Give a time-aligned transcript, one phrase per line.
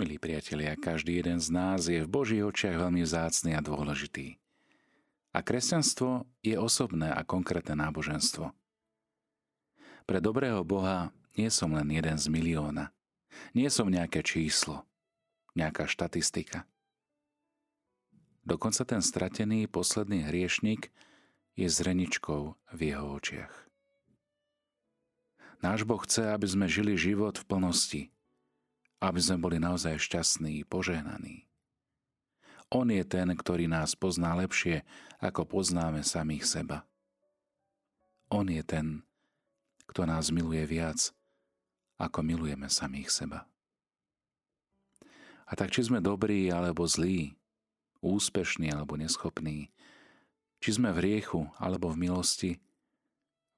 [0.00, 4.40] Milí priatelia, každý jeden z nás je v Božích očiach veľmi vzácný a dôležitý.
[5.36, 8.48] A kresťanstvo je osobné a konkrétne náboženstvo.
[10.08, 12.96] Pre dobrého Boha nie som len jeden z milióna.
[13.52, 14.88] Nie som nejaké číslo,
[15.52, 16.64] nejaká štatistika.
[18.48, 20.88] Dokonca ten stratený posledný hriešnik
[21.60, 23.52] je zreničkou v jeho očiach.
[25.60, 28.02] Náš Boh chce, aby sme žili život v plnosti,
[29.00, 31.48] aby sme boli naozaj šťastní, požehnaní.
[32.70, 34.86] On je ten, ktorý nás pozná lepšie,
[35.18, 36.86] ako poznáme samých seba.
[38.30, 39.02] On je ten,
[39.90, 41.10] kto nás miluje viac,
[41.98, 43.50] ako milujeme samých seba.
[45.50, 47.34] A tak či sme dobrí alebo zlí,
[48.06, 49.74] úspešní alebo neschopní,
[50.62, 52.62] či sme v riechu alebo v milosti,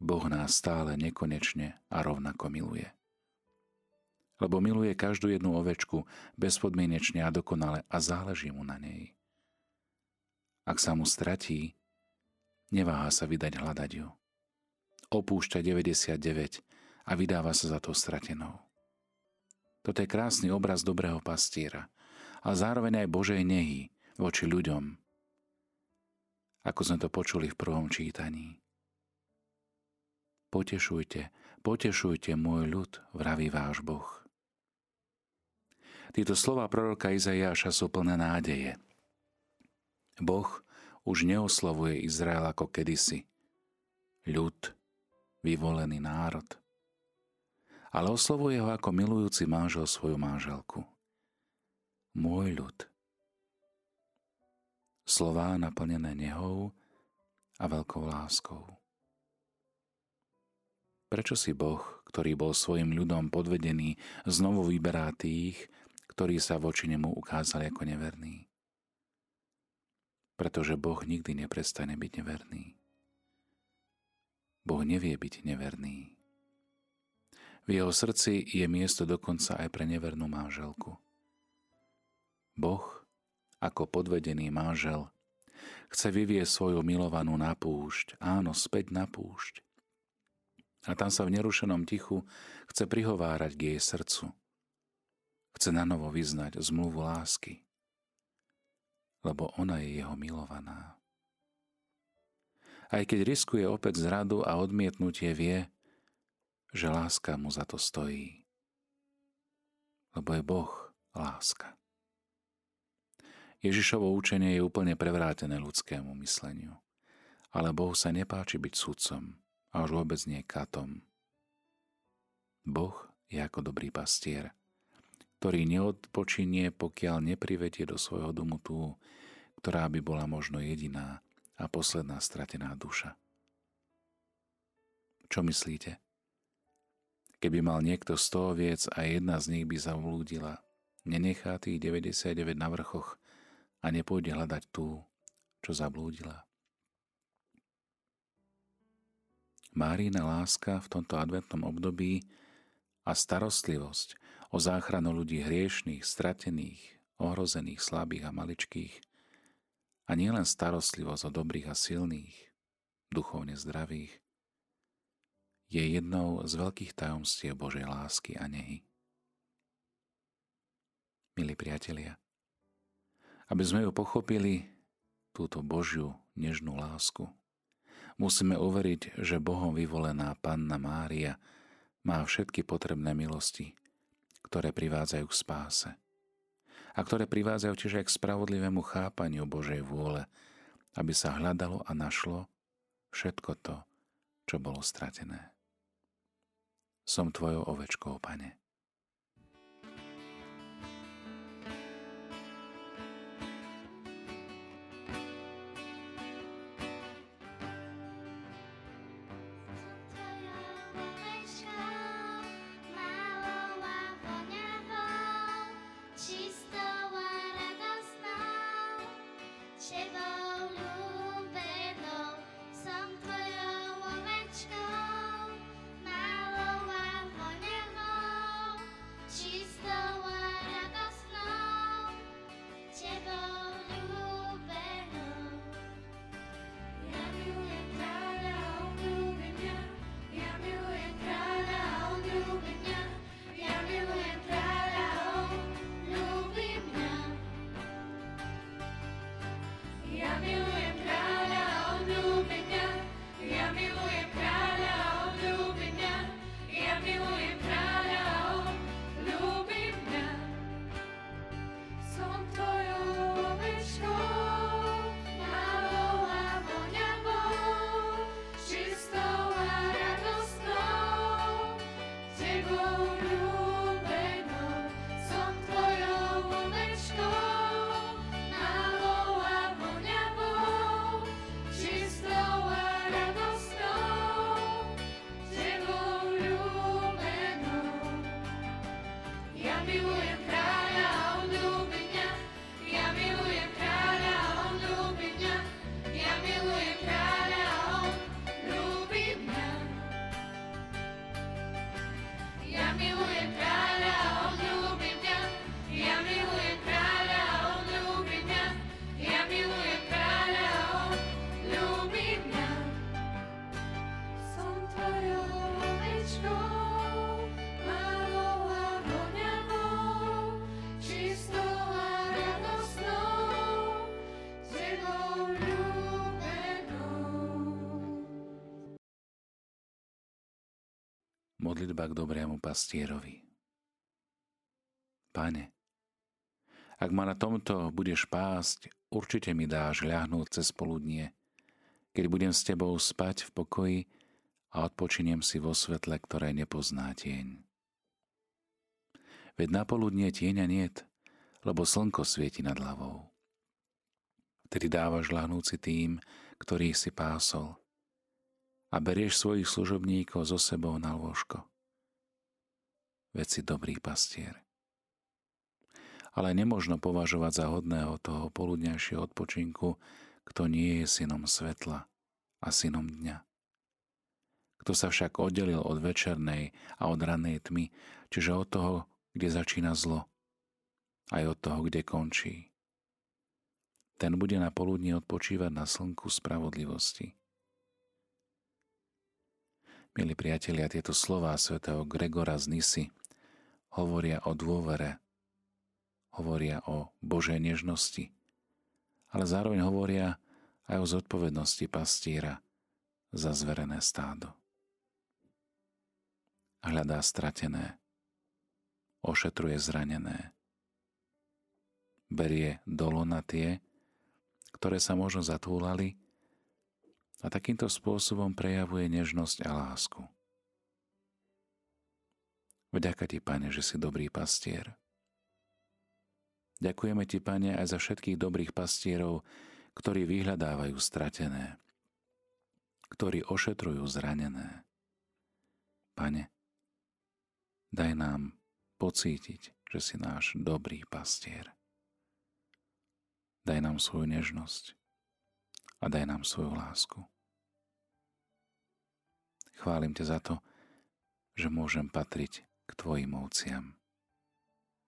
[0.02, 2.88] Boh nás stále nekonečne a rovnako miluje.
[4.42, 6.02] Lebo miluje každú jednu ovečku
[6.34, 9.14] bezpodmienečne a dokonale a záleží mu na nej.
[10.66, 11.78] Ak sa mu stratí,
[12.74, 14.10] neváha sa vydať hľadať ju.
[15.14, 16.18] Opúšťa 99
[17.06, 18.58] a vydáva sa za to stratenou.
[19.86, 21.86] Toto je krásny obraz dobrého pastiera
[22.42, 25.02] a zároveň aj Božej nehy, voči ľuďom,
[26.62, 28.62] ako sme to počuli v prvom čítaní.
[30.54, 31.34] Potešujte,
[31.66, 34.21] potešujte môj ľud, vraví váš Boh.
[36.12, 38.76] Títo slova proroka Izajáša sú plné nádeje.
[40.20, 40.48] Boh
[41.08, 43.24] už neoslovuje Izrael ako kedysi.
[44.28, 44.76] Ľud,
[45.40, 46.44] vyvolený národ.
[47.96, 50.84] Ale oslovuje ho ako milujúci manžel svoju manželku.
[52.12, 52.78] Môj ľud,
[55.08, 56.76] slová naplnené nehou
[57.56, 58.68] a veľkou láskou.
[61.08, 65.68] Prečo si Boh, ktorý bol svojim ľudom podvedený, znovu vyberá tých,
[66.12, 68.44] ktorí sa voči nemu ukázali ako neverní?
[70.36, 72.76] Pretože Boh nikdy neprestane byť neverný.
[74.62, 76.12] Boh nevie byť neverný.
[77.64, 81.00] V jeho srdci je miesto dokonca aj pre nevernú manželku.
[82.58, 82.84] Boh
[83.62, 85.08] ako podvedený manžel.
[85.88, 89.62] Chce vyvie svoju milovanú na púšť, áno, späť na púšť.
[90.90, 92.26] A tam sa v nerušenom tichu
[92.66, 94.34] chce prihovárať k jej srdcu.
[95.52, 97.62] Chce na novo vyznať zmluvu lásky,
[99.22, 100.96] lebo ona je jeho milovaná.
[102.92, 105.64] Aj keď riskuje opäť zradu a odmietnutie, vie,
[106.76, 108.44] že láska mu za to stojí.
[110.12, 110.72] Lebo je Boh
[111.16, 111.72] láska.
[113.62, 116.76] Ježišovo učenie je úplne prevrátené ľudskému mysleniu.
[117.52, 119.38] Ale Bohu sa nepáči byť sudcom
[119.72, 121.04] a už vôbec nie katom.
[122.64, 122.96] Boh
[123.28, 124.52] je ako dobrý pastier,
[125.42, 128.94] ktorý neodpočinie, pokiaľ neprivedie do svojho domu tú,
[129.58, 131.18] ktorá by bola možno jediná
[131.58, 133.18] a posledná stratená duša.
[135.26, 135.98] Čo myslíte?
[137.42, 140.62] Keby mal niekto 100 viec a jedna z nich by zavlúdila,
[141.02, 143.18] nenechá tých 99 na vrchoch
[143.82, 145.02] a nepôjde hľadať tú,
[145.58, 146.46] čo zablúdila.
[149.74, 152.22] Márína láska v tomto adventnom období
[153.02, 154.21] a starostlivosť
[154.52, 158.94] o záchranu ľudí hriešných, stratených, ohrozených, slabých a maličkých
[160.06, 162.36] a nielen starostlivosť o dobrých a silných,
[163.08, 164.12] duchovne zdravých,
[165.72, 168.84] je jednou z veľkých tajomstiev Božej lásky a nehy.
[171.32, 172.20] Milí priatelia,
[173.48, 174.68] aby sme ju pochopili,
[175.32, 177.24] túto Božiu nežnú lásku,
[178.20, 181.40] musíme uveriť, že Bohom vyvolená Panna Mária
[182.04, 183.72] má všetky potrebné milosti,
[184.46, 185.90] ktoré privádzajú k spáse
[186.92, 190.28] a ktoré privádzajú tiež aj k spravodlivému chápaniu Božej vôle,
[190.92, 192.48] aby sa hľadalo a našlo
[193.16, 193.76] všetko to,
[194.44, 195.52] čo bolo stratené.
[197.02, 198.61] Som tvojou ovečkou, pane.
[331.82, 333.42] Modlitba k dobrému pastierovi.
[335.34, 335.74] Pane,
[337.02, 341.34] ak ma na tomto budeš pásť, určite mi dáš ľahnúť cez poludnie,
[342.14, 344.00] keď budem s tebou spať v pokoji
[344.70, 347.58] a odpočiniem si vo svetle, ktoré nepozná tieň.
[349.58, 351.02] Veď na poludnie tieňa niet,
[351.66, 353.26] lebo slnko svieti nad hlavou.
[354.70, 356.22] Vtedy dávaš ľahnúci tým,
[356.62, 357.74] ktorý si pásol
[358.94, 361.71] a berieš svojich služobníkov so sebou na lôžko.
[363.32, 364.60] Veď si dobrý pastier.
[366.36, 369.96] Ale nemožno považovať za hodného toho poludňajšieho odpočinku,
[370.44, 372.08] kto nie je synom svetla
[372.60, 373.40] a synom dňa.
[374.84, 377.88] Kto sa však oddelil od večernej a od ranej tmy,
[378.28, 378.94] čiže od toho,
[379.32, 380.28] kde začína zlo,
[381.32, 382.68] aj od toho, kde končí.
[384.20, 387.32] Ten bude na poludní odpočívať na slnku spravodlivosti.
[390.12, 393.04] Milí priatelia, tieto slová svätého Gregora z Nisy
[393.96, 395.20] hovoria o dôvere,
[396.36, 398.32] hovoria o Božej nežnosti,
[399.32, 400.40] ale zároveň hovoria
[400.88, 402.60] aj o zodpovednosti pastiera
[403.32, 404.52] za zverené stádo.
[406.82, 407.96] Hľadá stratené,
[409.22, 410.50] ošetruje zranené,
[412.26, 413.78] berie dolo na tie,
[414.74, 416.18] ktoré sa možno zatúlali
[417.44, 420.20] a takýmto spôsobom prejavuje nežnosť a lásku.
[422.92, 424.92] Vďaka ti, Pane, že si dobrý pastier.
[426.84, 429.40] Ďakujeme ti, Pane, aj za všetkých dobrých pastierov,
[429.96, 431.80] ktorí vyhľadávajú stratené,
[433.16, 434.84] ktorí ošetrujú zranené.
[436.12, 436.52] Pane,
[437.88, 438.52] daj nám
[439.00, 441.72] pocítiť, že si náš dobrý pastier.
[443.64, 444.92] Daj nám svoju nežnosť
[446.02, 447.20] a daj nám svoju lásku.
[449.80, 450.54] Chválim ťa za to,
[451.56, 453.96] že môžem patriť k Tvojim ovciam,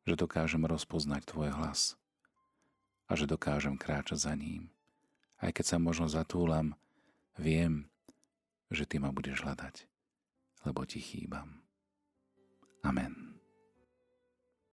[0.09, 2.01] že dokážem rozpoznať Tvoj hlas
[3.05, 4.73] a že dokážem kráčať za ním.
[5.37, 6.73] Aj keď sa možno zatúlam,
[7.37, 7.93] viem,
[8.73, 9.85] že Ty ma budeš hľadať,
[10.65, 11.61] lebo Ti chýbam.
[12.81, 13.34] Amen.